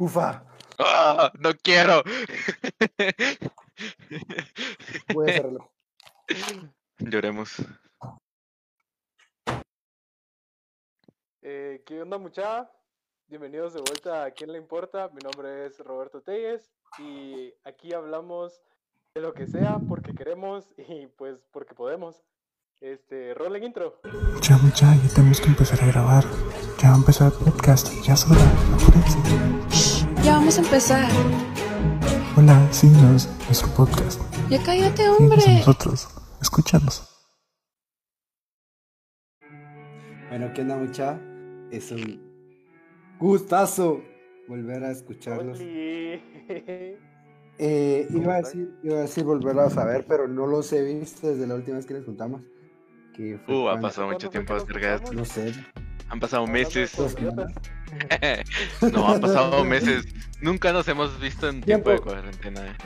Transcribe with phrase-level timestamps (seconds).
[0.00, 0.42] Ufa.
[0.78, 1.30] ¡Ah!
[1.38, 2.02] no quiero.
[5.12, 5.70] Voy a cerrarlo.
[6.98, 7.56] Lloremos.
[11.42, 12.70] Eh, ¿Qué onda, mucha?
[13.26, 15.10] Bienvenidos de vuelta a ¿Quién le importa?
[15.12, 18.62] Mi nombre es Roberto Telles y aquí hablamos
[19.14, 22.24] de lo que sea porque queremos y pues porque podemos.
[22.80, 24.00] Este, rolling intro.
[24.40, 26.24] Ya, mucha, ya tenemos que empezar a grabar.
[26.78, 27.92] Ya va a empezar el podcast.
[28.02, 28.40] Ya es hora.
[28.72, 29.49] Apúrense.
[30.30, 31.10] Ya vamos a empezar.
[32.36, 34.20] Hola, síguenos, nuestro podcast.
[34.48, 35.42] Ya cállate, a hombre.
[35.58, 36.08] nosotros.
[36.40, 37.02] Escúchanos.
[40.28, 41.20] Bueno, ¿qué onda, mucha?
[41.72, 42.20] Es un
[43.18, 44.02] gustazo
[44.46, 45.58] volver a escucharlos.
[47.62, 50.82] Eh, ¿Cómo iba, a decir, iba a decir volverlos a ver, pero no los he
[50.82, 52.40] visto desde la última vez que les juntamos.
[53.14, 55.79] Que fue Uh, ha pasado mucho ¿Cuándo fue tiempo que nos acerca de No sé.
[56.10, 56.92] Han pasado meses.
[58.92, 60.06] No, han pasado meses.
[60.40, 62.66] Nunca nos hemos visto en tiempo de cuarentena.
[62.66, 62.76] eh.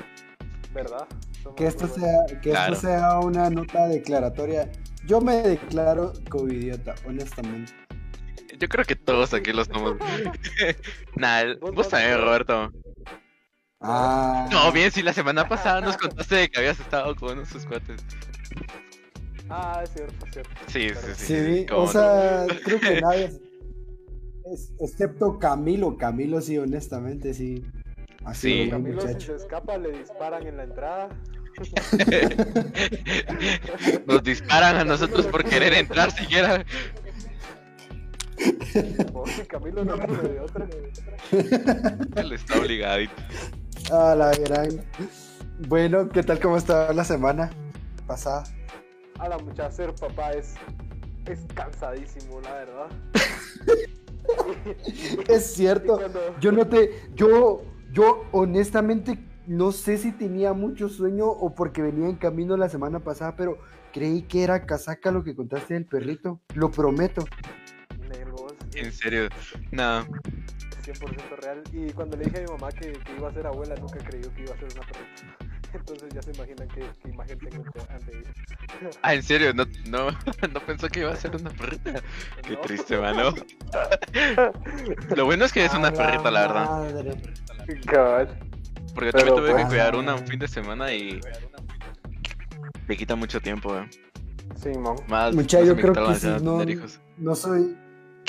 [0.72, 1.06] ¿Verdad?
[1.42, 2.74] Somos Que esto sea, que Claro.
[2.74, 4.70] esto sea una nota declaratoria.
[5.04, 7.72] Yo me declaro covidiota, honestamente.
[8.58, 9.96] Yo creo que todos aquí lo somos.
[11.16, 12.18] nah, Vos también.
[12.20, 12.72] Roberto.
[13.80, 14.48] Ah.
[14.50, 17.66] No, bien, si la semana pasada nos contaste de que habías estado con unos sus
[17.66, 18.02] cuates.
[19.50, 20.50] Ah, es cierto, es cierto.
[20.68, 21.26] Sí, sí, sí.
[21.26, 21.92] Sí, o no.
[21.92, 23.24] sea, creo que nadie.
[24.52, 25.96] es- excepto Camilo.
[25.96, 27.64] Camilo, sí, honestamente, sí.
[28.24, 28.70] Así Sí.
[28.70, 31.08] Camilo, si se escapa, le disparan en la entrada.
[34.06, 36.64] Nos disparan a nosotros por querer entrar siquiera.
[39.48, 40.66] Camilo no de otra.
[42.16, 43.02] Él está obligado.
[43.92, 44.68] Ah, la gran.
[45.68, 46.40] Bueno, ¿qué tal?
[46.40, 47.50] ¿Cómo está la semana
[48.06, 48.42] pasada?
[49.18, 50.54] A la muchacha ser papá es,
[51.26, 52.88] es cansadísimo, la verdad.
[55.28, 55.96] Es cierto.
[55.98, 56.90] Cuando- Yo no te.
[57.14, 62.70] Yo, yo honestamente no sé si tenía mucho sueño o porque venía en camino la
[62.70, 63.58] semana pasada, pero
[63.92, 66.40] creí que era casaca lo que contaste del perrito.
[66.54, 67.24] Lo prometo.
[68.74, 69.28] En serio.
[69.70, 70.06] No.
[70.82, 71.62] 100% real.
[71.72, 74.32] Y cuando le dije a mi mamá que, que iba a ser abuela, nunca creyó
[74.34, 75.43] que iba a ser una perrita.
[75.74, 78.22] Entonces ya se imaginan qué, qué imagen tengo ante-.
[79.02, 80.10] Ah, en serio, no, no,
[80.52, 81.94] no pensó que iba a ser una perrita.
[82.42, 82.60] Qué No.
[82.60, 83.34] triste, mano.
[85.16, 87.18] Lo bueno es que es una perrita, la verdad.
[87.86, 88.38] Cabal.
[88.94, 89.98] Porque Pero, también tuve que pues, cuidar ah.
[89.98, 91.20] una un fin de semana y
[92.86, 93.88] me quita mucho tiempo, eh.
[94.62, 94.96] Sí, mam.
[95.08, 96.64] Más Mucha, yo creo que sí, no,
[97.18, 97.76] no soy,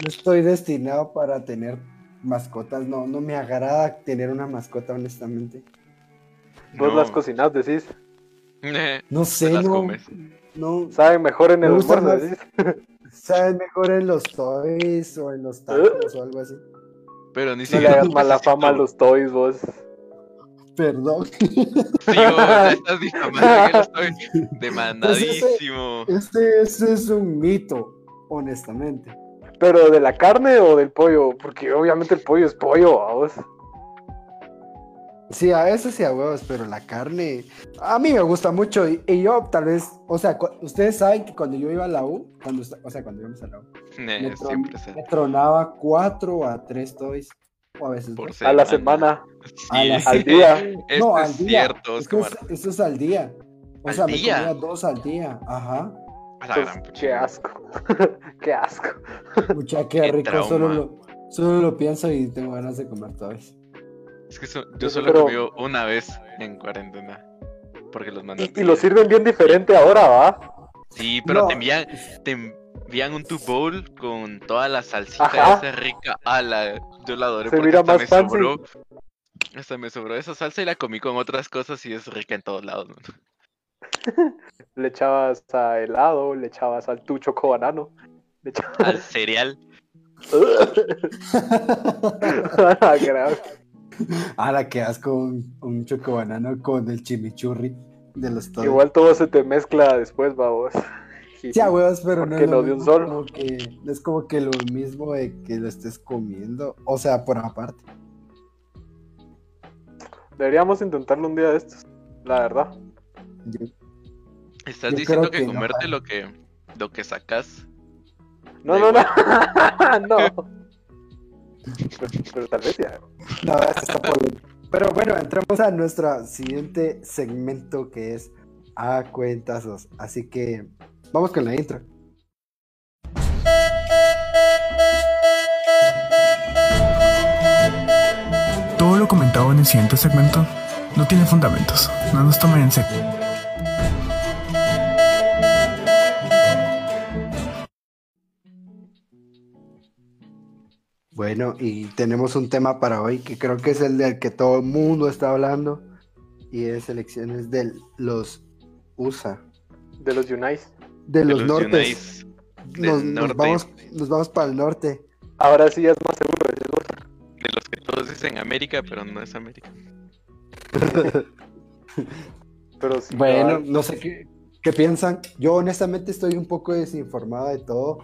[0.02, 1.78] no estoy destinado para tener
[2.24, 5.64] mascotas, no, no me agrada tener una mascota, honestamente.
[6.78, 7.00] Vos No.
[7.00, 7.86] las cocinas, decís.
[9.10, 10.02] No sé, no, comes.
[10.56, 12.38] no, Saben mejor en el almuerzo, más- decís.
[13.12, 16.56] saben mejor en los toys o en los tacos o algo así.
[17.34, 17.94] Pero ni No le siquiera.
[17.96, 19.58] hagas mala fama a los toys, vos.
[20.76, 21.26] Perdón.
[21.40, 21.66] Sí,
[22.10, 24.10] estás difamando estoy
[24.60, 26.04] demandadísimo.
[26.08, 27.94] Este, este es un mito,
[28.30, 29.16] honestamente.
[29.60, 33.32] Pero de la carne o del pollo, porque obviamente el pollo es pollo, vos.
[35.32, 37.44] Sí, a eso sí a huevos, pero la carne
[37.82, 41.34] a mí me gusta mucho y, y yo tal vez, o sea, ustedes saben que
[41.36, 43.64] cuando yo iba a la U, cuando, o sea, cuando íbamos a la U,
[43.98, 47.30] Eh, me, tron- me tronaba cuatro a tres toys,
[47.80, 48.42] o a veces por dos.
[48.44, 49.24] A la semana,
[49.72, 50.08] A la Sí.
[50.08, 50.60] al día.
[50.60, 51.48] Esto no, es al día.
[51.62, 53.34] cierto, Esto es, esto es al día.
[53.84, 54.38] O ¿Al sea, día?
[54.38, 55.40] me comía dos al día.
[55.48, 55.92] Ajá.
[56.42, 57.50] A la Pues, gran qué asco.
[58.42, 58.88] qué asco.
[59.56, 60.44] Mucha, qué Qué rico.
[60.44, 63.56] Solo lo, solo lo pienso y tengo ganas de comer toys.
[64.36, 66.10] Es que so- yo solo he comido una vez
[66.40, 67.24] en cuarentena.
[67.94, 68.52] Porque los mandé.
[68.54, 70.38] Y, y lo sirven bien diferente ahora, ¿va?
[70.90, 71.48] Sí, pero No.
[71.48, 71.88] te envían,
[72.26, 75.54] te envían un tu bowl con toda la salsita Ajá.
[75.66, 76.20] esa rica.
[76.26, 78.30] Ah, la, yo la adoré Se porque mira hasta más me fancy.
[78.36, 78.62] sobró.
[79.56, 82.42] Hasta me sobró esa salsa y la comí con otras cosas y es rica en
[82.42, 82.90] todos lados.
[82.90, 82.98] man.
[84.76, 87.90] Le echabas a helado, le echabas al tu choco banano.
[88.44, 88.80] Le echabas...
[88.82, 89.58] Al cereal.
[94.00, 94.34] Ah.
[94.38, 97.76] Ahora que asco un, un chocobanano con el chimichurri
[98.16, 98.68] de los toys.
[98.68, 100.74] Igual todo se te mezcla después, vamos.
[101.40, 103.08] Sí, a huevos, pero no es lo de un solo.
[103.08, 106.76] como que es como que lo mismo de que lo estés comiendo.
[106.86, 107.84] O sea, por aparte.
[110.38, 111.86] Deberíamos intentarlo un día de estos,
[112.24, 112.72] la verdad.
[113.46, 113.68] Yo-
[114.66, 116.26] Estás Yo diciendo que, que comerte lo que
[116.80, 117.68] lo que sacas.
[118.64, 119.00] No, no, no.
[120.08, 120.55] no.
[121.66, 123.00] Pero, pero tal vez ya.
[123.46, 124.48] No, esto está polémico.
[124.72, 128.32] Pero bueno, entramos a nuestro siguiente segmento que es
[128.76, 129.88] a cuentazos.
[129.98, 130.68] Así que
[131.12, 131.82] vamos con la intro.
[138.98, 140.46] lo comentado en el siguiente segmento
[140.96, 141.92] no tiene fundamentos.
[142.14, 143.25] No nos tomen en serio.
[151.16, 154.58] Bueno, y tenemos un tema para hoy que creo que es el del que todo
[154.58, 155.82] el mundo está hablando
[156.52, 158.44] y es elecciones de los
[158.98, 159.42] USA,
[160.02, 160.74] De los Unites.
[161.08, 162.28] de De los, los nortes.
[162.78, 163.34] Nos, nos norte.
[163.38, 165.06] vamos, nos vamos para el norte.
[165.38, 166.80] Ahora sí ya es más seguro decirlo.
[167.42, 169.72] De los que todos dicen América, pero no es América.
[172.78, 174.28] Pero sí, Bueno, no sé qué,
[174.62, 175.22] qué piensan.
[175.40, 178.00] Yo honestamente estoy un poco desinformado de todo.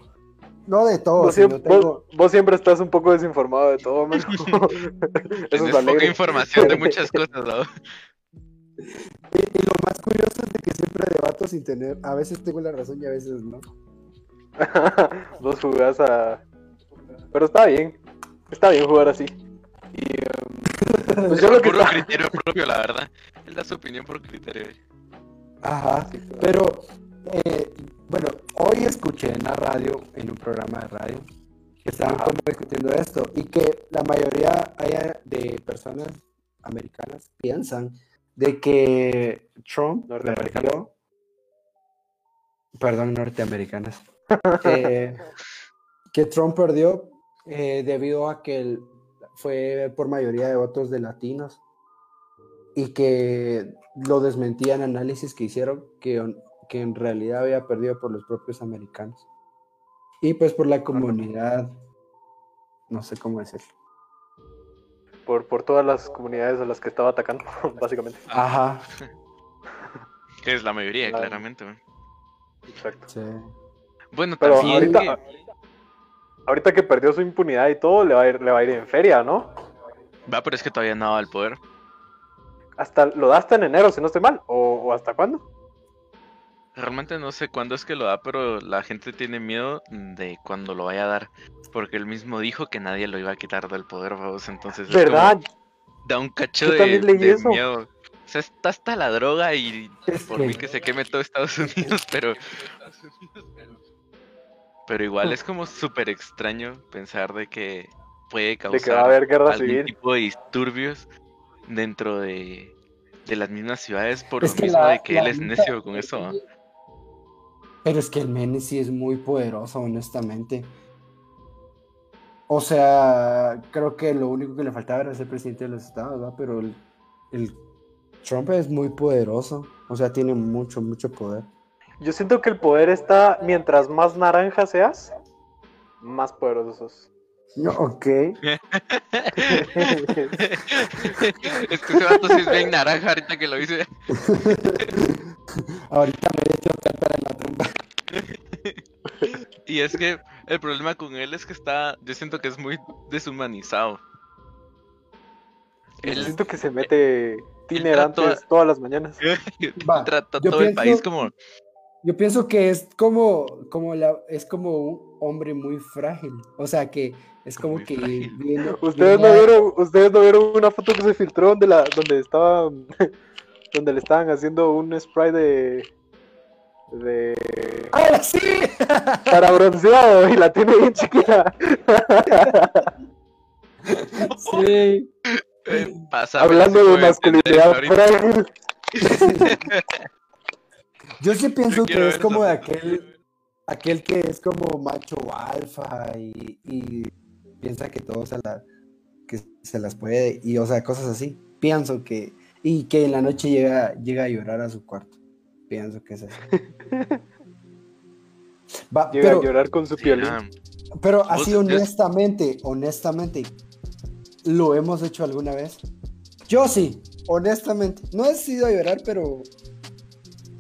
[0.72, 1.82] No de todo, Vos, siempre, tengo...
[1.82, 4.22] vos- vos siempre estás un poco desinformado de todo, man.
[5.50, 7.64] Tienes poca información de muchas cosas, ¿no?
[8.78, 11.98] Y, y lo más curioso es de que siempre debato sin tener...
[12.04, 13.60] A veces tengo la razón y a veces no.
[15.42, 16.42] Vos jugás a.
[17.34, 18.00] Pero está bien.
[18.50, 19.26] Está bien jugar así.
[19.94, 20.06] Y.
[21.28, 23.12] pues yo lo que criterio propio, la verdad.
[23.46, 24.68] Él da su opinión por criterio.
[25.62, 26.08] Ajá,
[26.40, 26.64] pero
[27.34, 27.74] eh,
[28.12, 31.18] bueno, hoy escuché en la radio, en un programa de radio,
[31.82, 34.74] que estaban como discutiendo esto y que la mayoría
[35.24, 36.10] de personas
[36.62, 37.96] americanas piensan
[38.36, 40.72] de que Trump Norteamericanas.
[40.72, 40.92] perdió,
[42.78, 44.02] perdón, norteamericanas,
[44.66, 45.16] eh,
[46.12, 47.10] que Trump perdió
[47.46, 48.80] eh, debido a que él
[49.36, 51.62] fue por mayoría de votos de latinos
[52.76, 56.20] y que lo desmentían análisis que hicieron que,
[56.72, 59.28] que en realidad había perdido por los propios americanos
[60.22, 61.70] y pues por la comunidad
[62.88, 63.68] no sé cómo decirlo
[65.26, 67.44] por, por todas las comunidades a las que estaba atacando,
[67.82, 68.18] básicamente.
[68.30, 68.80] ajá
[70.44, 71.24] Que es la mayoría, Claro.
[71.24, 71.66] claramente.
[71.66, 71.78] man.
[72.68, 73.08] Exacto.
[73.10, 73.20] sí.
[74.12, 75.46] Bueno, Pero también ahorita, que-
[76.48, 78.70] ahorita que perdió su impunidad y todo, le va a ir, le va a ir
[78.70, 79.52] en feria, ¿no?
[80.34, 81.58] Va, pero es que todavía no daba el poder.
[82.78, 84.42] Hasta lo da hasta en enero, si no estoy mal.
[84.48, 85.51] ¿O, o hasta cuándo?
[86.76, 90.74] Realmente no sé cuándo es que lo da, pero la gente tiene miedo de cuando
[90.74, 91.30] lo vaya a dar.
[91.74, 94.48] Porque él mismo dijo que nadie lo iba a quitar del poder, vamos.
[94.50, 95.42] Entonces es ¿Verdad?
[95.42, 97.80] como- da un cacho Yo de, miedo.
[97.82, 97.88] O
[98.32, 101.58] sea, está hasta la droga y Es por que- mí que se queme todo Estados
[101.78, 102.34] Unidos, pero...
[104.88, 107.88] Pero igual es como súper extraño pensar de que
[108.30, 109.86] puede De causar que va a haber guerra algún civil.
[109.86, 111.08] tipo de disturbios
[111.68, 112.74] dentro de,
[113.28, 115.96] de las mismas ciudades por Es lo mismo la- de que él es necio con
[115.96, 116.26] eso.
[116.26, 116.32] ¿ah?
[117.84, 120.64] Pero es que el Mene sí es muy poderoso, honestamente.
[122.48, 126.20] O sea, creo que lo único que le faltaba era ser presidente de los estados,
[126.20, 126.36] ¿verdad?
[126.38, 126.76] Pero el,
[127.32, 127.56] el
[128.28, 129.66] Trump es muy poderoso.
[129.90, 131.44] O sea, tiene mucho, mucho poder.
[132.02, 135.14] Yo siento que el poder está, mientras más naranja seas,
[136.02, 137.12] más poderoso sos.
[137.56, 138.06] No, ok.
[138.06, 138.34] es
[141.82, 143.86] que ese vato sí es bien naranja ahorita que lo hice.
[145.90, 147.66] Ahorita me he hecho cantar en la tumba.
[149.66, 152.78] Y es que el problema con él es que está, yo siento que es muy
[153.10, 154.00] deshumanizado.
[156.04, 157.38] Yo Él siento que se mete
[157.68, 159.18] tiner trató- antes todas las mañanas.
[159.90, 161.30] Va, trata yo todo el pienso- país como
[162.04, 166.34] Yo pienso que es como, como la, es como un hombre muy frágil.
[166.58, 167.14] O sea que
[167.46, 171.02] es como Muy que viene- Ustedes no a- vieron, ustedes no vieron una foto que
[171.04, 172.70] se filtró donde la, donde estaba,
[173.74, 175.94] donde le estaban haciendo un spray de,
[176.92, 178.40] de ¡Ah, sí!
[179.26, 181.54] para bronceado y la tiene bien chiquita.
[184.38, 185.12] Sí.
[185.66, 188.46] eh, pasa Hablando de masculinidad frágil.
[191.22, 193.20] Yo sí pienso que es como de aquel,
[193.66, 197.04] aquel que es como macho alfa y, y
[197.60, 198.64] piensa que todo se, la,
[199.28, 201.40] que se las puede y o sea, cosas así.
[201.60, 202.34] Pienso que,
[202.64, 205.21] y que en la noche llega, llega a llorar a su cuarto.
[205.72, 206.36] Pienso que es así.
[208.96, 210.28] Va, Llega pero, a llorar con su piolín.
[211.02, 213.44] pero así honestamente, honestamente,
[214.44, 215.78] ¿lo hemos hecho alguna vez?
[216.50, 218.02] Yo sí, honestamente.
[218.12, 219.44] No he sido a llorar, pero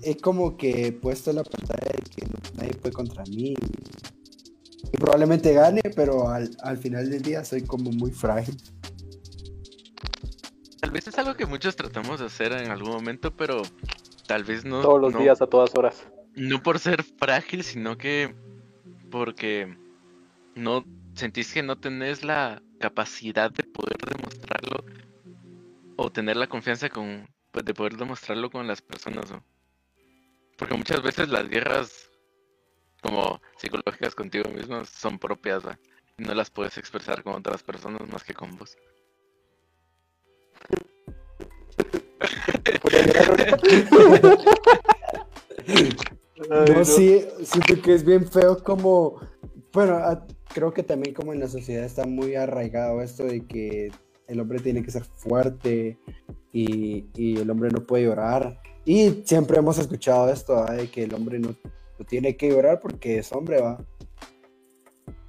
[0.01, 2.25] he como que he puesto la pantalla de que
[2.55, 3.53] nadie puede contra mí.
[4.93, 8.55] Y probablemente gane, pero al, al final del día soy como muy frágil.
[10.79, 13.61] Tal vez es algo que muchos tratamos de hacer en algún momento, pero
[14.31, 14.81] tal vez no.
[14.81, 16.07] Todos los no- días, a todas horas.
[16.35, 18.33] No por ser frágil, sino que
[19.09, 19.77] porque
[20.55, 20.85] no
[21.15, 24.85] sentís que no tenés la capacidad de poder demostrarlo
[25.97, 29.43] o tener la confianza con pues, de poder demostrarlo con las personas, ¿no?
[30.57, 32.09] Porque muchas veces las guerras
[33.01, 35.77] como psicológicas contigo mismo son propias, ¿va?
[36.17, 38.77] Y no las puedes expresar con otras personas más que con vos.
[45.67, 45.89] Ay,
[46.49, 49.19] No, sí, siento que es bien feo como,
[49.71, 53.91] bueno, creo que también como en la sociedad está muy arraigado esto de que
[54.27, 55.97] el hombre tiene que ser fuerte
[56.51, 58.59] y, y el hombre no puede llorar.
[58.85, 61.55] Y siempre hemos escuchado esto, de que el hombre no,
[61.99, 63.77] no tiene que llorar porque es hombre, va.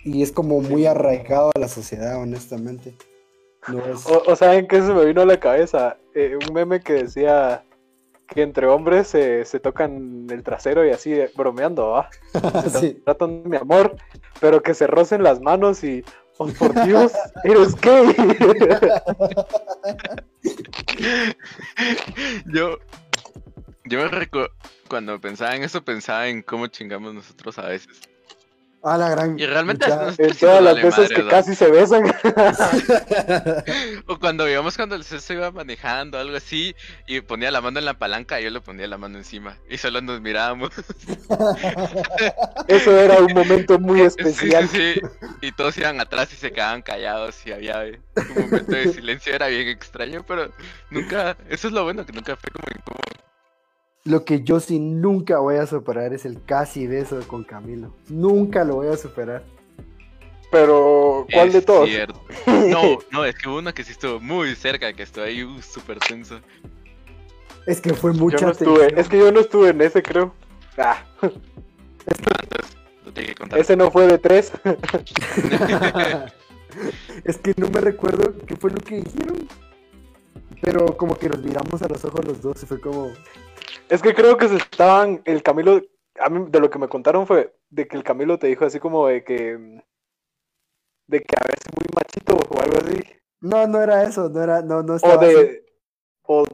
[0.05, 2.95] Y es como muy arraigado a la sociedad, honestamente.
[3.69, 4.07] No es...
[4.07, 5.97] O, o ¿saben qué se me vino a la cabeza?
[6.15, 7.65] Eh, un meme que decía
[8.33, 12.09] que entre hombres se, se tocan el trasero y así eh, bromeando, ¿va?
[12.63, 13.03] Se sí.
[13.05, 13.97] tratan de mi amor,
[14.41, 16.03] pero que se rocen las manos y,
[16.39, 17.13] oh por Dios,
[17.45, 18.15] eres gay.
[22.47, 22.79] Yo,
[23.85, 24.51] yo me recuerdo,
[24.89, 28.01] cuando pensaba en eso, pensaba en cómo chingamos nosotros a veces.
[28.85, 29.39] A la gran...
[29.39, 30.13] Y realmente Ya.
[30.19, 31.29] en todas las veces madre, que ¿no?
[31.31, 32.03] casi se besan.
[34.07, 36.75] O cuando veíamos cuando el César iba manejando, algo así,
[37.07, 39.57] y ponía la mano en la palanca, y yo le ponía la mano encima.
[39.71, 40.71] Y solo nos mirábamos.
[42.67, 44.69] Eso era un momento muy especial.
[44.69, 45.01] sí, sí.
[45.41, 49.47] Y todos iban atrás y se quedaban callados y había un momento de silencio, era
[49.47, 50.51] bien extraño, pero
[50.91, 53.22] nunca, eso es lo bueno, que nunca fue como incómodo.
[54.05, 57.95] Lo que yo sí nunca voy a superar es el casi beso con Camilo.
[58.09, 59.45] Nunca lo voy a superar.
[60.51, 61.89] Pero, ¿cuál Es de todos?
[61.89, 62.21] cierto.
[62.47, 65.63] No, no, es que hubo uno que sí estuvo muy cerca, que estuvo ahí uh,
[65.63, 66.41] súper tenso.
[67.67, 70.35] Es que fue Yo mucha no estuve, es que yo no estuve en ese, creo.
[70.77, 71.31] Ah, No,
[72.43, 72.77] entonces,
[73.15, 73.59] que contar.
[73.59, 74.53] ese no fue de tres.
[77.25, 79.49] es que no me recuerdo qué fue lo que dijeron.
[80.63, 83.13] Pero como que nos miramos a los ojos los dos y fue como...
[83.89, 85.83] Es que creo que se estaban, el Camilo,
[86.19, 88.79] a mí de lo que me contaron fue de que el Camilo te dijo así
[88.79, 89.59] como de que,
[91.09, 93.03] de que a veces muy machito o algo así.
[93.41, 95.35] No, no era eso, no era, no, no O estaba así.
[95.35, 95.67] de,
[96.23, 96.45] o,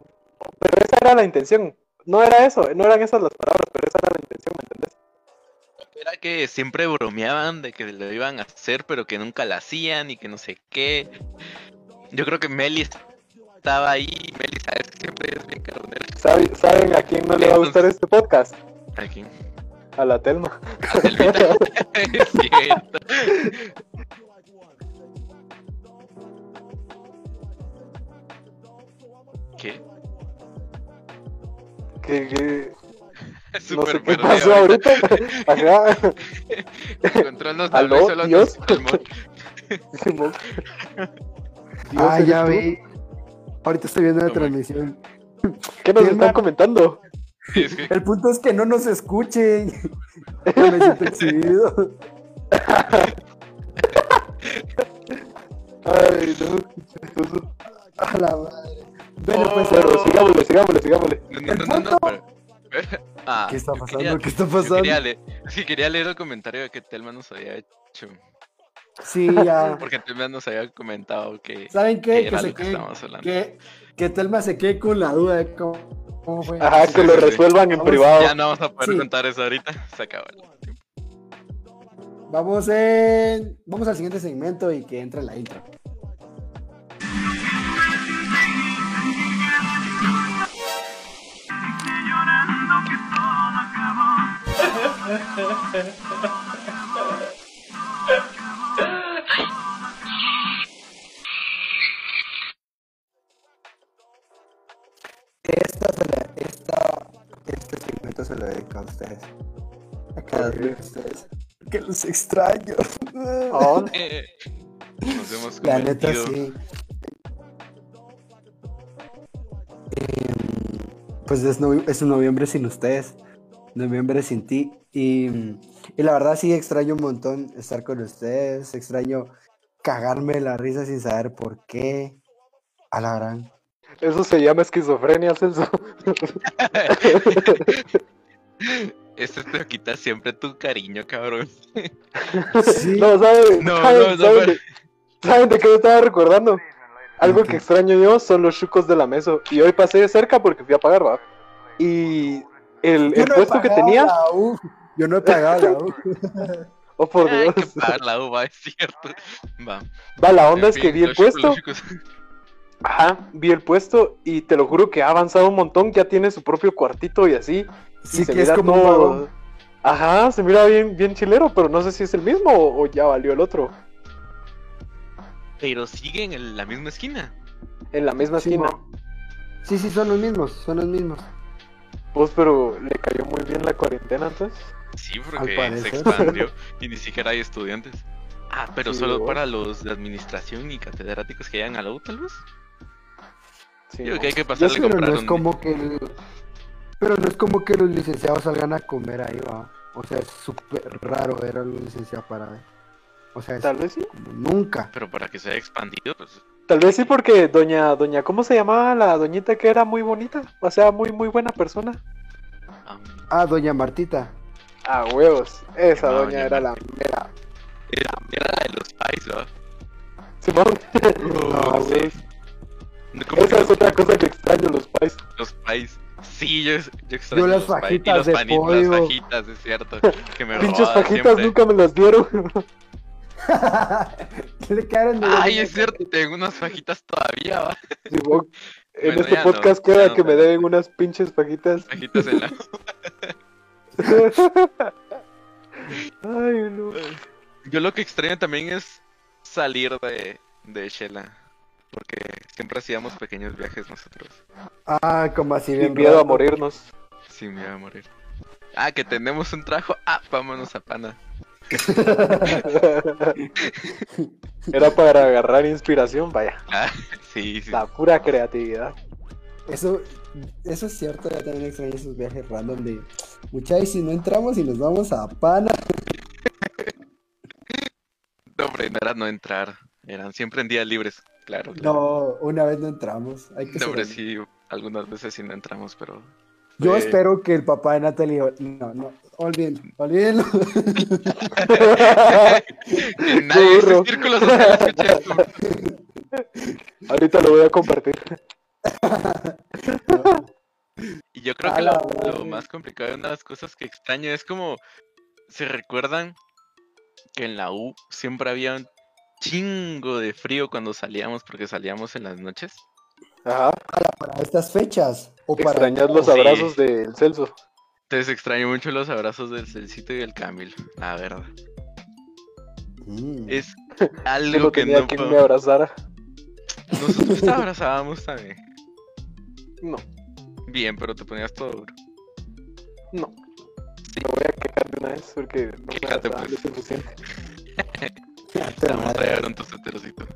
[0.59, 1.77] pero esa era la intención.
[2.07, 4.97] No era eso, no eran esas las palabras, pero esa era la intención, ¿me entendés?
[6.01, 10.11] Era que siempre bromeaban de que lo iban a hacer, pero que nunca lo hacían
[10.11, 11.11] y que no sé qué.
[12.11, 12.87] Yo creo que Meli
[13.59, 14.07] estaba ahí.
[14.39, 15.63] Meli, sabes que siempre es bien.
[16.17, 18.55] ¿Sabe- ¿Saben a quién no le va a gustar este podcast?
[18.97, 19.25] Aquí.
[19.97, 20.61] A la Telma.
[22.13, 22.99] Es cierto.
[29.59, 29.81] ¿Qué?
[32.03, 32.73] que, que-
[33.53, 34.91] no Súper sé qué pasó ahorita.
[35.47, 35.97] Ajá.
[37.03, 37.57] El control
[41.97, 42.51] Ah, ¿eres ya tú?
[42.53, 42.79] vi.
[43.69, 44.97] Ahorita estoy viendo la transmisión.
[45.85, 46.33] ¿Qué nos están man.
[46.33, 47.03] comentando?
[47.53, 49.71] Sí, es que El punto es que no nos escuchen.
[50.57, 51.95] Me siento exhibido.
[55.85, 56.57] Ay, no.
[57.99, 58.87] A la madre.
[59.19, 61.23] Bueno, pues, Pero sigámosle, sigámosle, sigámosle.
[61.31, 62.25] No, no, no, no, pero-
[63.27, 63.99] Ah, ¿qué está pasando?
[63.99, 64.77] quería- ¿Qué está pasando?
[64.77, 68.09] Quería leer, es que quería leer el comentario de que Telma nos había hecho.
[69.03, 69.77] Sí, ya.
[69.81, 72.21] Porque Telma nos había comentado que, ¿Saben que qué?
[72.23, 72.79] Que, era se que quede,
[73.23, 73.59] que,
[73.97, 76.59] que Telma se quede con la duda de cómo, cómo fue.
[76.61, 77.25] Ajá, Sí, que lo sí, sí.
[77.27, 78.23] resuelvan en Vamos, privado.
[78.23, 78.99] Ya no vamos a poder Sí.
[78.99, 79.73] contar eso ahorita.
[79.97, 80.83] Se acabó el tiempo.
[82.31, 83.59] Vamos en.
[83.67, 85.63] Vamos al siguiente segmento y que entre la intro.
[95.09, 96.55] Esta
[108.39, 109.19] lo dedico a ustedes.
[110.17, 111.27] A cada uno de ustedes.
[111.71, 112.75] Que los extraño.
[113.53, 114.25] Oh, Eh,
[115.01, 116.53] Nos hemos La neta sí.
[119.97, 123.15] Em, Pues es, novi- es un noviembre sin ustedes,
[123.75, 124.73] noviembre sin ti.
[124.93, 125.27] Y,
[125.97, 129.27] y la verdad sí extraño un montón estar con ustedes, extraño
[129.83, 132.17] cagarme la risa sin saber por qué.
[132.91, 133.53] A la gran.
[134.01, 135.69] eso se llama esquizofrenia, Celso.
[139.17, 141.49] Esto te quita siempre tu cariño, cabrón.
[142.65, 144.59] Sí, No, ¿saben, No, ¿saben, no, no, saben de,
[145.23, 146.59] ¿saben de qué me estaba recordando?
[147.19, 149.33] Algo que extraño yo son los chucos de la mesa.
[149.51, 151.21] Y hoy pasé de cerca porque fui a pagar, va.
[151.79, 152.45] Y
[152.83, 154.07] el, el no puesto que tenía.
[154.33, 154.57] U.
[154.97, 155.95] Yo no he pagado la U.
[157.01, 157.55] Oh, por Hay Dios.
[157.55, 159.11] que pagar la uva, es cierto.
[159.67, 159.81] Va.
[160.23, 161.55] Va, la onda En es que vi el puesto.
[162.83, 165.93] Ajá, vi el puesto y te lo juro que ha avanzado un montón.
[165.93, 167.65] Ya tiene su propio cuartito y así.
[168.05, 169.29] Sí que es como todo-.
[169.83, 172.87] Ajá, se mira bien, bien chilero, pero no sé si es el mismo o, o
[172.87, 173.71] ya valió el otro.
[175.61, 177.33] Pero sigue en el- la misma esquina.
[177.93, 178.69] En la misma Sí, esquina.
[178.71, 178.91] mo.
[179.65, 181.19] Sí, sí, son los mismos, son los mismos.
[182.15, 184.59] Pues, pero le cayó muy bien la cuarentena entonces.
[184.97, 186.51] Sí, Al porque se expandió
[186.81, 187.93] y ni siquiera hay estudiantes.
[188.51, 189.27] Ah, pero Sí, solo vos.
[189.29, 192.33] para los de administración y catedráticos que llegan a la U, tal vez.
[193.91, 194.21] Sí, Yo creo no.
[194.21, 196.11] que hay que pasarle sí, a Pero comprar no es un- como que el-
[196.99, 199.71] pero no es como que los licenciados salgan a comer ahí, va.
[199.95, 202.61] O sea, es súper raro ver a los licenciados para ver.
[203.35, 204.07] O sea, es Tal vez sí.
[204.11, 204.91] como nunca.
[204.93, 206.41] Pero para que sea expandido, pues.
[206.67, 210.43] Tal vez sí porque doña, doña, ¿cómo se llamaba la doñita que era muy bonita?
[210.61, 211.93] O sea, muy, muy buena persona.
[212.87, 212.99] ah,
[213.31, 214.31] Ah, doña Martita.
[214.87, 215.63] Ah, huevos.
[215.77, 217.31] Esa doña doña era la mera.
[217.91, 218.11] era,
[218.53, 219.47] la de los pais, ¿verdad?
[220.41, 220.79] Simón.
[221.51, 221.93] No, Ah, sí.
[221.95, 222.13] huevos.
[223.29, 225.17] ¿Cómo Esa es otra cosa que extraño los pais.
[225.39, 225.99] los pais?
[226.23, 227.79] Sí, yo, yo extraño las los.
[227.79, 228.91] Y fajitas los de panitos, pollo.
[228.91, 230.01] las fajitas, es cierto.
[230.37, 231.45] Que me Pinches fajitas siempre.
[231.45, 232.27] nunca me las dieron.
[234.67, 237.77] ¿Qué le quedaron de Ay, es cierto, tengo unas fajitas todavía.
[238.05, 238.47] En Bueno,
[239.21, 241.85] este no, podcast queda no que me deben unas pinches fajitas.
[241.87, 242.53] Fajitas en la.
[246.23, 246.93] Ay, no.
[247.65, 249.03] Yo lo que extraño también es
[249.43, 251.33] salir de, de Shela.
[251.91, 252.19] Porque
[252.55, 254.29] siempre hacíamos pequeños viajes nosotros.
[254.87, 256.83] Ah, como así bien Sin miedo a morirnos.
[257.29, 258.05] Sin miedo a morir.
[258.77, 259.97] Ah, que tenemos un trabajo.
[260.07, 261.17] Ah, vámonos a Pana.
[264.73, 266.57] Era para agarrar inspiración, vaya.
[266.69, 266.91] Ah,
[267.33, 267.71] sí, sí.
[267.71, 268.95] La pura creatividad.
[269.69, 270.01] Eso,
[270.65, 273.03] eso es cierto, yo también extraño esos viajes random de
[273.53, 275.71] muchachos, si no entramos y nos vamos a Pana.
[278.57, 279.77] No, hombre, no era no entrar.
[280.07, 281.23] Eran siempre en días libres.
[281.49, 281.73] Claro.
[281.73, 281.93] claro.
[281.95, 283.51] No, una vez no entramos.
[283.57, 284.37] Hay que No, hombre, ser- sí.
[284.69, 286.21] Algunas veces sí no entramos, pero.
[286.77, 288.43] Yo espero que el papá de Natalie.
[288.61, 290.45] No, no, olvídenlo, olvídenlo.
[293.19, 295.35] Que nadie de este círculo social esto.
[297.09, 298.15] Ahorita lo voy a compartir.
[301.33, 304.45] Y yo creo que lo más complicado de una de las cosas que extraño es
[304.45, 304.75] como
[305.49, 306.35] se recuerdan
[307.35, 308.87] que en la U siempre había un
[309.41, 312.73] chingo de frío cuando salíamos porque salíamos en las noches.
[313.45, 313.71] Ajá.
[314.19, 315.33] Para estas fechas.
[315.47, 315.71] O para.
[315.71, 316.33] Extrañar los Sí.
[316.33, 317.55] abrazos del Celso.
[318.03, 321.45] Entonces extraño mucho los abrazos del Celcito y del Camil, la verdad.
[323.07, 323.49] Mm.
[323.49, 323.75] Es
[324.25, 325.93] algo no que tenía no quien puedo- me abrazara.
[326.93, 328.57] Nosotros te abrazábamos también.
[329.83, 329.97] No,
[330.67, 331.95] Bien, pero te ponías todo duro.
[333.13, 333.29] no.
[333.29, 336.65] Me voy a quejar de una vez porque no me Quéjate, abrazaban pues.
[336.65, 337.15] lo suficiente.
[338.53, 339.27] Te Vamos a madre.
[339.27, 340.27] llevar un tostoterocito.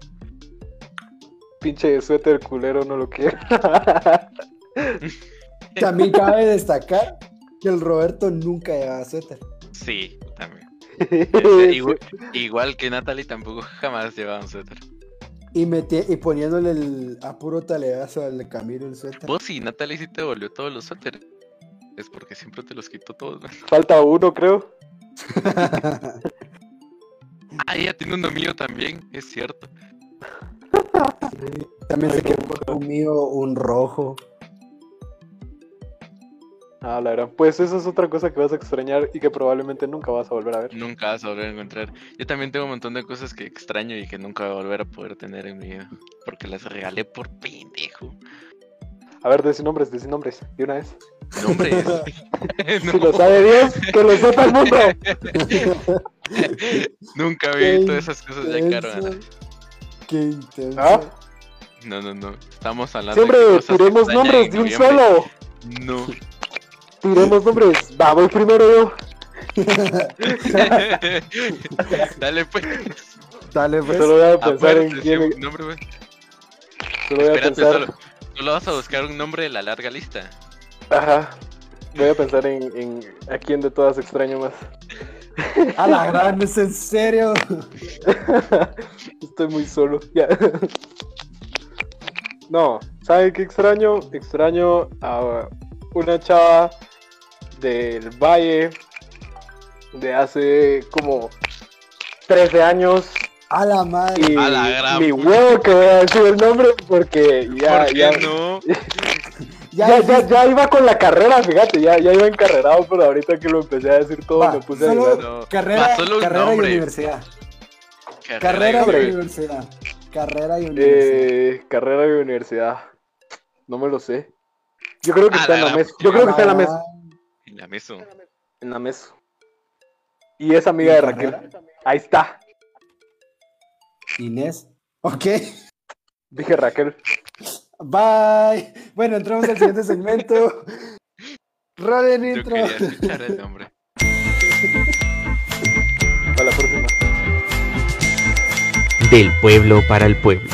[1.61, 3.39] Pinche suéter culero no lo quiero.
[5.81, 7.19] También cabe destacar
[7.61, 9.39] que el Roberto nunca llevaba suéter.
[9.73, 10.69] Sí, también.
[11.11, 11.99] Ese, igual,
[12.33, 14.79] igual que Natalie tampoco jamás llevaba un suéter.
[15.55, 19.27] Y, metí, y poniéndole el a puro taleazo al Camilo el suéter.
[19.27, 21.23] Vos sí, Natalie sí te volvió todos los suéteres.
[21.97, 23.43] Es porque siempre te los quitó todos.
[23.43, 23.49] ¿no?
[23.69, 24.75] Falta uno, creo.
[27.67, 29.69] Ah, ella tiene uno mío también, es cierto.
[31.31, 34.17] Sí, También se quedó con un mío, un rojo.
[36.81, 37.31] Ah, la verdad.
[37.37, 40.35] Pues eso es otra cosa que vas a extrañar y que probablemente nunca vas a
[40.35, 40.75] volver a ver.
[40.75, 41.93] Nunca vas a volver a encontrar.
[42.19, 44.81] Yo también tengo un montón de cosas que extraño y que nunca voy a volver
[44.81, 45.89] a poder tener en mi vida.
[46.25, 48.17] Porque las regalé por pendejo.
[49.23, 50.41] A ver, decí nombres, decí nombres.
[50.57, 50.97] De una vez.
[51.43, 51.71] No, hombre.
[52.81, 54.77] Si lo sabe Dios, que lo sepa el mundo.
[57.17, 59.11] Nunca Qué vi todas esas cosas ya claro.
[60.09, 60.81] Qué intenso.
[60.81, 61.01] ¿Ah?
[61.85, 62.35] No, no, no.
[62.51, 65.25] Estamos hablando Siempre de cosas tiremos nombres de un solo.
[65.81, 66.07] No.
[67.01, 67.93] Tiremos nombres.
[68.01, 68.95] Va, voy primero yo.
[72.19, 72.65] Dale pues.
[73.53, 73.99] Dale, pues.
[73.99, 75.33] Solo voy a pensar en quién.
[75.33, 75.79] sí, nombre, pues.
[77.09, 77.73] Solo voy a Espérate, pensar.
[77.73, 77.95] solo,
[78.37, 80.31] solo vas a buscar un nombre de la larga lista.
[80.91, 81.31] Ajá.
[81.95, 84.53] Voy a pensar en, en a quién de todas extraño más.
[85.77, 87.33] A la gran, es en serio.
[89.23, 90.01] Estoy muy solo.
[90.15, 90.29] Ya.
[92.51, 94.01] No, ¿sabe qué extraño?
[94.13, 95.49] Extraño a
[95.95, 96.71] una chava
[97.61, 98.71] del Valle
[99.95, 101.31] de hace como
[102.29, 103.07] 13 años
[103.49, 104.33] A la madre.
[104.33, 107.87] y A la gran mi huevo que voy a decir el nombre porque ya, ¿Por
[107.93, 108.61] qué ya, no?
[109.73, 113.49] Ya, ya, ya iba con la carrera, fíjate, ya, ya iba encarrerado, pero ahorita que
[113.49, 115.17] lo empecé a decir todo Va, me puse a solo-.
[115.17, 115.47] No.
[115.49, 117.23] Carrera, Va, solo un carrera y universidad.
[118.41, 119.65] Carrera Carrera y universidad.
[120.13, 121.09] Carrera y universidad.
[121.09, 122.79] Eh, carrera y universidad.
[123.67, 124.31] No me lo sé.
[125.03, 125.95] Yo creo que A está la en la mesa.
[126.01, 126.81] Yo creo que está en la mesa.
[126.81, 127.01] Ah,
[127.47, 127.95] En la mesa.
[128.61, 129.15] En la mesa.
[130.39, 131.31] Y es amiga de Raquel.
[131.33, 131.61] carrera?
[131.85, 132.41] Ahí está.
[134.19, 134.69] Inés.
[135.01, 135.25] Ok.
[136.31, 136.97] Dije Raquel.
[137.85, 138.73] Bye.
[138.95, 140.65] Bueno, entramos al siguiente segmento.
[141.77, 142.55] Roden Yo intro.
[142.55, 143.73] quería escuchar el nombre.
[146.37, 146.87] Para la próxima.
[149.11, 150.49] Del pueblo para el pueblo.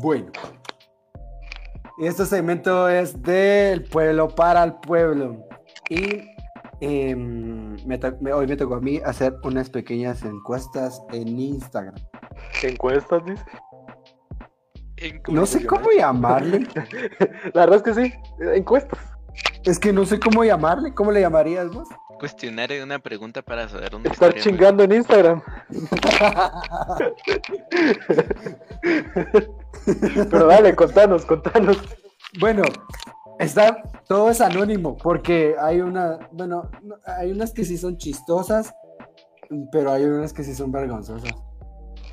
[0.00, 0.32] Bueno.
[1.98, 5.46] Y este segmento es del pueblo para el pueblo.
[5.88, 6.33] Y
[6.80, 11.94] em, me to- me- hoy me tocó a mí hacer unas pequeñas encuestas en Instagram.
[12.62, 13.44] ¿Encuestas, dice?
[15.28, 16.66] No sé cómo llamarle.
[17.54, 18.12] La verdad es que sí.
[18.54, 18.98] Encuestas.
[19.64, 20.94] Es que no sé cómo llamarle.
[20.94, 21.88] ¿Cómo le llamarías vos?
[22.18, 24.44] Cuestionar una pregunta para saber una Estar historia, güey.
[24.44, 25.42] chingando en Instagram.
[30.30, 31.78] Pero dale, contanos, contanos.
[32.40, 32.62] Bueno,
[33.38, 38.72] está, todo es anónimo porque hay una, bueno, no- hay unas que sí son chistosas,
[39.72, 41.30] pero hay unas que sí son vergonzosas.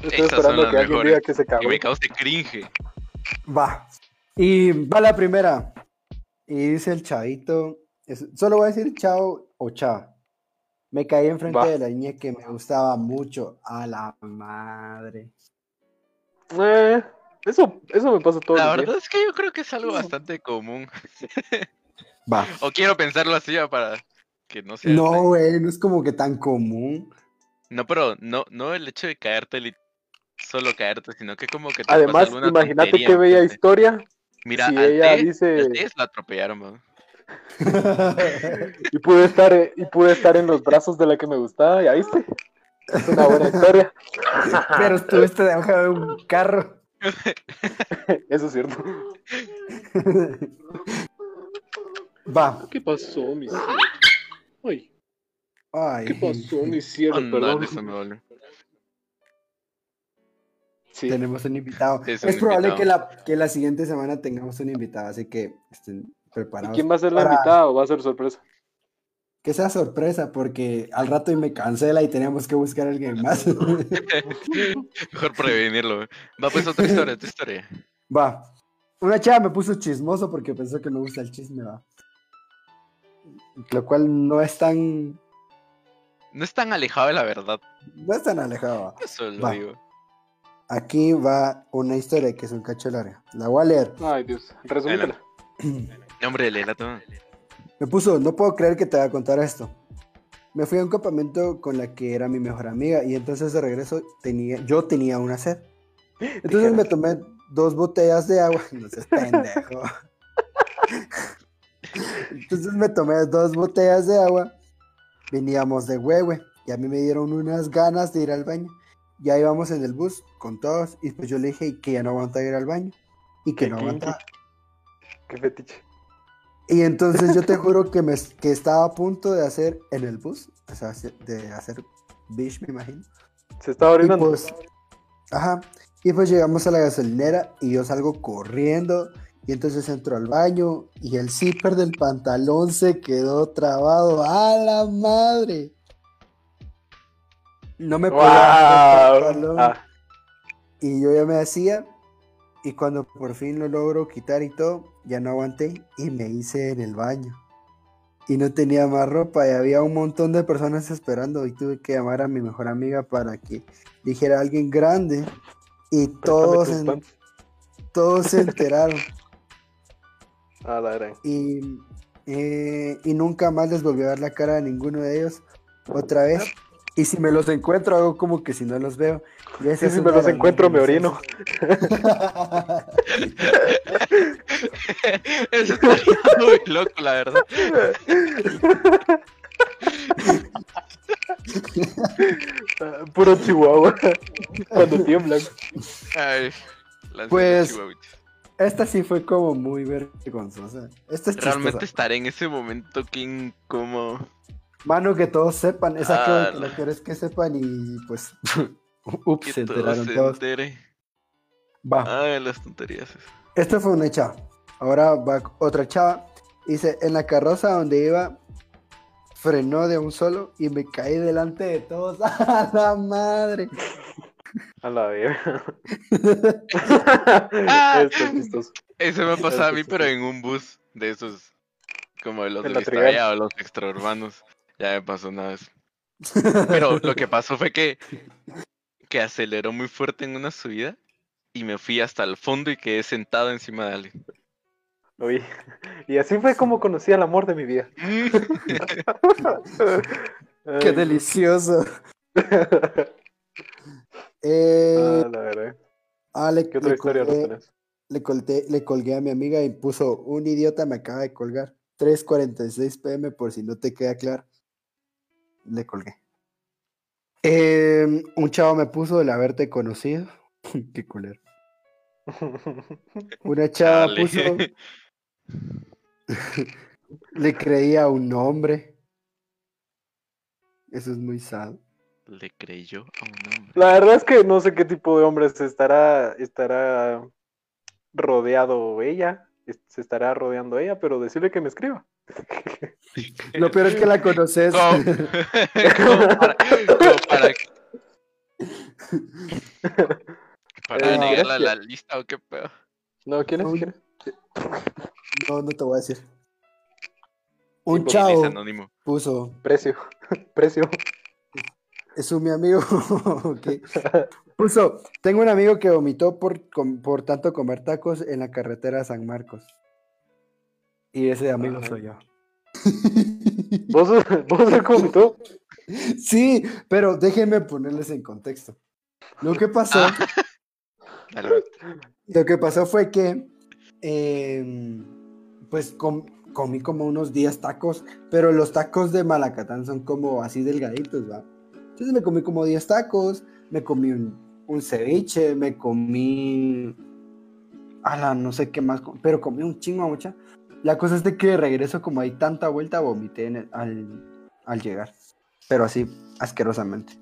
[0.01, 1.61] Estoy Esas esperando que alguien diga que se cagó.
[1.61, 2.61] Que me cause cringe.
[3.47, 3.87] Va.
[4.35, 5.73] Y va la primera.
[6.47, 10.15] Y dice el chavito, es- solo voy a decir chao o chava.
[10.89, 11.67] Me caí enfrente Va.
[11.67, 13.59] de la niña que me gustaba mucho.
[13.63, 15.29] A la madre.
[16.59, 17.01] Eh,
[17.45, 20.39] eso, eso me pasa todo La verdad es que yo creo que es algo bastante
[20.39, 20.87] común.
[22.31, 22.47] Va.
[22.61, 23.95] O quiero pensarlo así ah, para
[24.47, 24.93] que no sea.
[24.93, 27.13] No, güey, no es como que tan común.
[27.69, 29.75] No, pero no, no el hecho de caerte,
[30.37, 34.05] solo caerte, sino que como que te pasa Además, alguna imagínate tontería qué bella historia.
[34.43, 36.81] Mira, si al ella dice- al la atropellaron, man.
[38.91, 41.93] Y pude estar, y pude estar en los brazos de la que me gustaba, ¿ya
[41.93, 42.25] viste?
[42.87, 43.93] Es una buena historia.
[44.77, 46.80] Pero estuviste debajo de un carro.
[48.29, 48.83] Eso es cierto.
[52.35, 52.67] Va.
[52.69, 53.63] ¿Qué pasó, mi cielo?
[54.63, 54.91] Ay,
[55.73, 56.05] Ay.
[56.05, 57.19] ¿qué pasó, mi cielo?
[57.19, 57.63] No, Perdón.
[57.63, 58.21] eso me dolió.
[60.91, 61.09] Sí.
[61.09, 62.03] Tenemos un invitado.
[62.05, 63.07] Es Es, un probable invitado.
[63.09, 66.75] que la, que la siguiente semana tengamos un invitado, así que estén ¿Y preparados.
[66.75, 68.41] quién va a ser la para invitada o va a ser sorpresa?
[69.43, 73.21] Que sea sorpresa, porque al rato y me cancela y tenemos que buscar a alguien
[73.21, 73.45] más.
[75.11, 76.01] Mejor prevenirlo.
[76.43, 77.67] Va, pues otra historia, otra historia.
[78.15, 78.43] va.
[78.99, 81.81] Una chava me puso chismoso porque pensó que me gusta el chisme, va.
[83.71, 85.19] Lo cual no es tan.
[86.33, 87.59] No es tan alejado de la verdad.
[87.95, 88.83] No es tan alejado.
[88.83, 88.95] va.
[89.03, 89.51] Eso lo Va.
[89.51, 89.73] digo.
[90.69, 93.23] Aquí va una historia que es un cacho larga.
[93.33, 93.93] La voy a leer.
[94.01, 94.53] Ay, Dios.
[94.65, 95.19] Resúmela.
[96.25, 96.85] Hombre, léela tú.
[97.81, 99.67] Me puso, no puedo creer que te voy a contar esto.
[100.53, 103.59] Me fui a un campamento con la que era mi mejor amiga y entonces de
[103.59, 105.57] regreso tenía, yo tenía una sed.
[106.19, 107.17] Entonces me tomé
[107.53, 108.61] dos botellas de agua.
[108.71, 109.81] No seas pendejo.
[112.29, 114.53] Entonces me tomé dos botellas de agua.
[115.31, 118.69] Veníamos de Huehue y a mí me dieron unas ganas de ir al baño.
[119.23, 122.11] Ya íbamos en el bus con todos y pues yo le dije que ya no
[122.11, 122.91] aguantaba ir al baño
[123.43, 123.87] y que Qué no kinky.
[123.87, 124.17] aguantaba.
[125.27, 125.90] Qué fetiche.
[126.71, 130.17] Y entonces yo te juro que, me, que estaba a punto de hacer en el
[130.17, 130.93] bus, o sea,
[131.27, 131.83] de hacer
[132.29, 133.03] bish, me imagino.
[133.61, 134.29] Se estaba Y orinando.
[134.29, 134.55] pues,
[135.31, 135.61] ajá.
[136.03, 139.09] Y pues llegamos a la gasolinera y yo salgo corriendo
[139.47, 144.23] y entonces entro al baño y el zipper del pantalón se quedó trabado.
[144.23, 145.73] ¡A la madre!
[147.79, 149.59] No me podía pantalón.
[149.59, 149.75] Ah,
[150.79, 151.85] Y yo ya me hacía.
[152.63, 156.69] Y cuando por fin lo logro quitar y todo, ya no aguanté y me hice
[156.71, 157.35] en el baño.
[158.27, 161.93] Y no tenía más ropa y había un montón de personas esperando y tuve que
[161.93, 163.63] llamar a mi mejor amiga para que
[164.03, 165.25] dijera a alguien grande.
[165.89, 167.03] Y todos, en-
[167.91, 168.99] todos se enteraron.
[170.63, 171.13] Ah, la gran.
[171.23, 171.79] Y,
[172.27, 175.41] eh, y nunca más les volví a ver la cara a ninguno de ellos
[175.89, 176.43] otra vez.
[176.95, 179.23] Y si me los encuentro, hago como que si no los veo.
[179.61, 181.17] Y si me los encuentro, me orino.
[185.51, 187.41] Eso estaría muy loco, la verdad.
[193.13, 193.95] Puro chihuahua.
[194.69, 195.39] Cuando tiemblan.
[196.17, 196.51] Ay,
[197.29, 197.77] Pues.
[198.57, 200.87] Esta sí fue como muy vergonzosa.
[201.09, 201.85] Esta es Realmente chistosa.
[201.85, 204.27] estaré en ese momento que incómodo.
[204.85, 205.97] Mano, que todos sepan.
[205.97, 208.33] Esa Ah, que la- lo que es que sepan y pues.
[209.25, 210.33] Ups, Que se enteraron se todos.
[210.35, 210.77] entere.
[211.91, 212.03] Va.
[212.23, 213.09] Ay, las tonterías.
[213.55, 214.35] Esta fue una chava.
[214.79, 216.25] Ahora va otra chava.
[216.67, 218.37] Dice: En la carroza donde iba,
[219.35, 222.19] frenó de un solo y me caí delante de todos.
[222.21, 223.69] ¡A la madre!
[224.83, 225.63] A la verga.
[227.67, 228.05] Ah.
[228.99, 231.51] Eso me pasaba a mí, pero en un bus de esos,
[232.23, 233.31] como los de Bella Trigal.
[233.33, 234.43] o los extraurbanos.
[234.81, 235.69] Ya me pasó una vez.
[236.69, 237.99] Pero lo que pasó fue que,
[239.09, 240.97] que aceleró muy fuerte en una subida
[241.53, 244.25] y me fui hasta el fondo y quedé sentado encima de alguien.
[245.19, 245.43] Uy.
[246.07, 247.87] Y así fue como conocí al amor de mi vida.
[250.65, 251.85] Qué Ay, delicioso.
[254.43, 255.77] Eh, ah, la verdad.
[256.33, 257.71] ah, le, ¿Qué otra le historia colgué- tenés?
[258.09, 261.75] le, colté- le colgué a mi amiga y puso, un idiota me acaba de colgar.
[261.99, 264.43] 3.46 pm por si no te queda claro.
[265.65, 266.15] Le colgué.
[267.43, 270.27] Eh, un chavo me puso el haberte conocido.
[270.93, 271.39] Qué culero.
[273.43, 274.39] Una chava puso,
[277.31, 278.95] le creía a un hombre.
[280.91, 281.73] Eso es muy sad.
[282.27, 283.73] Le creyó a un hombre.
[283.75, 287.27] La verdad es que no sé qué tipo de hombres estará, estará
[288.13, 289.47] rodeado ella.
[289.87, 292.05] Se estará rodeando ella, pero decirle que me escriba.
[293.53, 294.73] Lo peor es que la conoces.
[294.73, 295.03] ¿Cómo?
[295.03, 296.55] ¿Cómo para,
[296.87, 297.53] cómo para,
[300.87, 302.69] para Eh, agregarla a la lista o qué pedo?
[303.25, 303.67] No, ¿quién es?
[303.67, 303.79] Uy.
[303.79, 303.99] ¿Quién es?
[305.49, 306.17] No, no te voy a decir.
[307.83, 308.91] Un porque ¿Quién es chavo anónimo?
[309.03, 309.95] puso, Precio.
[310.53, 310.83] Precio.
[312.15, 312.81] es un mi amigo.
[314.55, 316.61] Puso, tengo un amigo que vomitó por,
[317.01, 319.65] por tanto comer tacos en la carretera a San Marcos.
[321.13, 321.87] Y ese amigo Ajá.
[321.87, 322.13] soy yo.
[323.89, 324.09] ¿Vos,
[324.47, 325.35] vos como tú?
[326.17, 328.75] sí, pero déjenme ponerles en contexto.
[329.41, 330.13] Lo que pasó, Ah.
[332.27, 333.47] Lo que pasó fue que,
[334.01, 335.03] em,
[335.69, 340.61] pues com- comí como unos 10 tacos, pero los tacos de Malacatán son como así
[340.61, 341.43] delgaditos, ¿va?
[341.73, 346.95] Entonces me comí como 10 tacos, me comí un, un ceviche, me comí...
[348.03, 350.35] Ala, no sé qué más, pero comí un chingo mucha.
[350.83, 354.23] La cosa es de que de regreso, como hay tanta vuelta, vomité en el- al,
[354.65, 355.13] al llegar.
[355.69, 356.05] Pero así,
[356.39, 357.13] asquerosamente.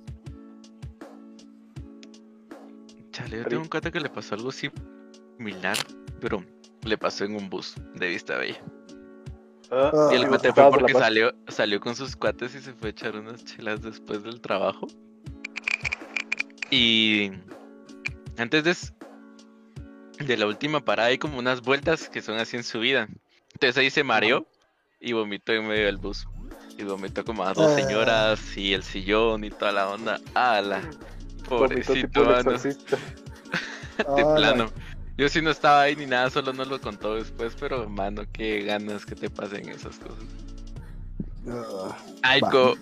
[3.11, 5.77] Chale, yo tengo un cuate que le pasó algo similar,
[6.21, 6.43] pero
[6.85, 8.59] le pasó en un bus de Vista Bella.
[9.71, 12.89] Ah, Y el Ah, cuate fue porque salió, salió con sus cuates y se fue
[12.89, 14.87] a echar unas chelas después del trabajo.
[16.71, 17.31] Y
[18.37, 18.75] antes de,
[20.25, 23.07] de la última parada hay como unas vueltas que son así en subida.
[23.61, 24.47] Entonces ahí se mareó
[25.01, 26.25] y vomitó en medio del bus.
[26.77, 27.75] Y vomitó como a dos Ah.
[27.75, 30.17] señoras y el sillón y toda la onda.
[31.37, 32.57] Tipo Pobrecito, el mano.
[33.97, 34.35] De Ala.
[34.35, 34.71] plano.
[35.17, 38.61] Yo sí no estaba ahí ni nada, solo nos lo contó después, pero mano, qué
[38.61, 40.23] ganas que te pasen esas cosas.
[41.49, 42.49] Ah, Ay, Va.
[42.49, 42.77] co-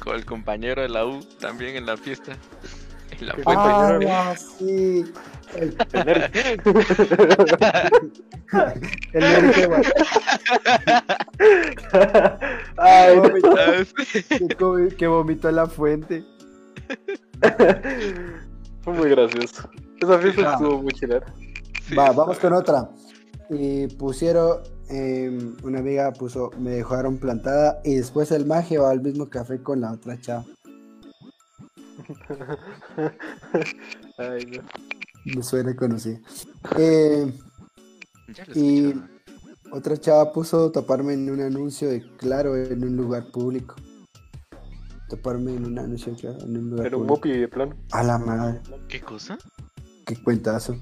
[0.00, 2.32] con, el compañero de la U también en la fiesta.
[3.20, 3.62] En la ¿Qué fuente.
[3.62, 5.04] ala, sí.
[5.56, 6.30] El, El nerd.
[9.12, 9.82] el nerd que va-
[12.76, 13.30] Ay, no.
[14.04, 14.24] Sí.
[14.96, 16.24] que vomitó en la fuente.
[18.82, 19.68] Fue muy gracioso.
[20.00, 20.54] Esa fiesta Ah.
[20.54, 21.26] estuvo muy chilera.
[21.86, 22.88] Sí, Va, vamos con otra.
[23.50, 24.58] Y pusieron,
[24.88, 29.60] em, una amiga puso, me dejaron plantada y después el maje va al mismo café
[29.62, 30.44] con la otra chava.
[34.18, 34.62] Ay, no.
[35.24, 36.18] Me suena conocida.
[36.78, 37.32] Eh,
[38.54, 38.94] y-
[39.72, 43.76] otra chava puso taparme en un anuncio de claro en un lugar público.
[45.08, 47.28] Taparme en un anuncio de claro en un lugar Era un público.
[47.28, 47.76] mopi de plano.
[47.92, 49.38] A la madre, ¿Qué cosa?
[50.06, 50.76] qué cuentazo.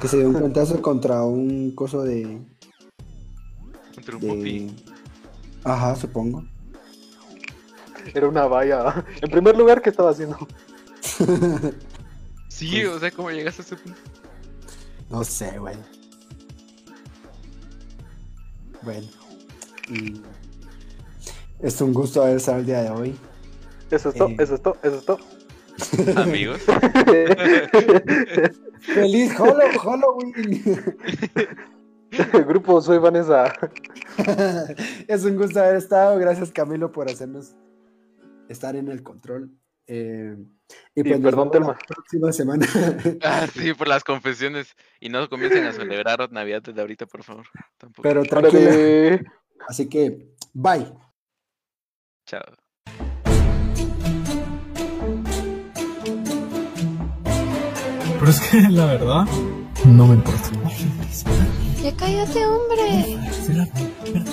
[0.00, 2.42] Que se dio un cuentazo contra un coso de.
[3.94, 4.26] Contra un de...
[4.28, 4.84] mopi.
[5.64, 6.44] Ajá, supongo.
[8.14, 9.04] Era una valla.
[9.20, 10.36] En primer lugar, ¿qué estaba haciendo?
[12.70, 13.98] Sí, Pues- o sea, ¿cómo llegaste a ese punto?
[15.10, 15.74] No sé, güey.
[18.82, 19.06] Bueno.
[19.88, 20.20] Y
[21.60, 23.16] es un gusto haber estado el día de hoy.
[23.90, 24.36] Eso es todo, Eh.
[24.38, 25.18] eso es todo, eso es todo.
[26.22, 26.60] Amigos.
[28.80, 30.62] ¡Feliz Hallo- Halloween!
[32.48, 33.52] Grupo, soy Vanessa.
[35.08, 36.18] es un gusto haber estado.
[36.18, 37.54] Gracias, Camilo, por hacernos
[38.48, 39.50] estar en el control.
[39.86, 40.36] Eh,
[40.94, 41.78] y pues perdón, la Telma.
[41.86, 42.66] próxima semana.
[43.22, 44.74] Ah, sí, por las confesiones.
[45.00, 47.46] Y no comiencen a celebrar Navidad desde ahorita, por favor.
[47.78, 48.02] Tampoco.
[48.02, 48.60] Pero tranquilo.
[48.60, 49.22] Órale.
[49.68, 50.92] Así que, bye.
[52.26, 52.42] Chao.
[57.24, 59.24] Pero es que la verdad,
[59.84, 60.50] no me importa.
[61.82, 63.14] Ya cállate, hombre.
[63.28, 64.24] Espera, espera.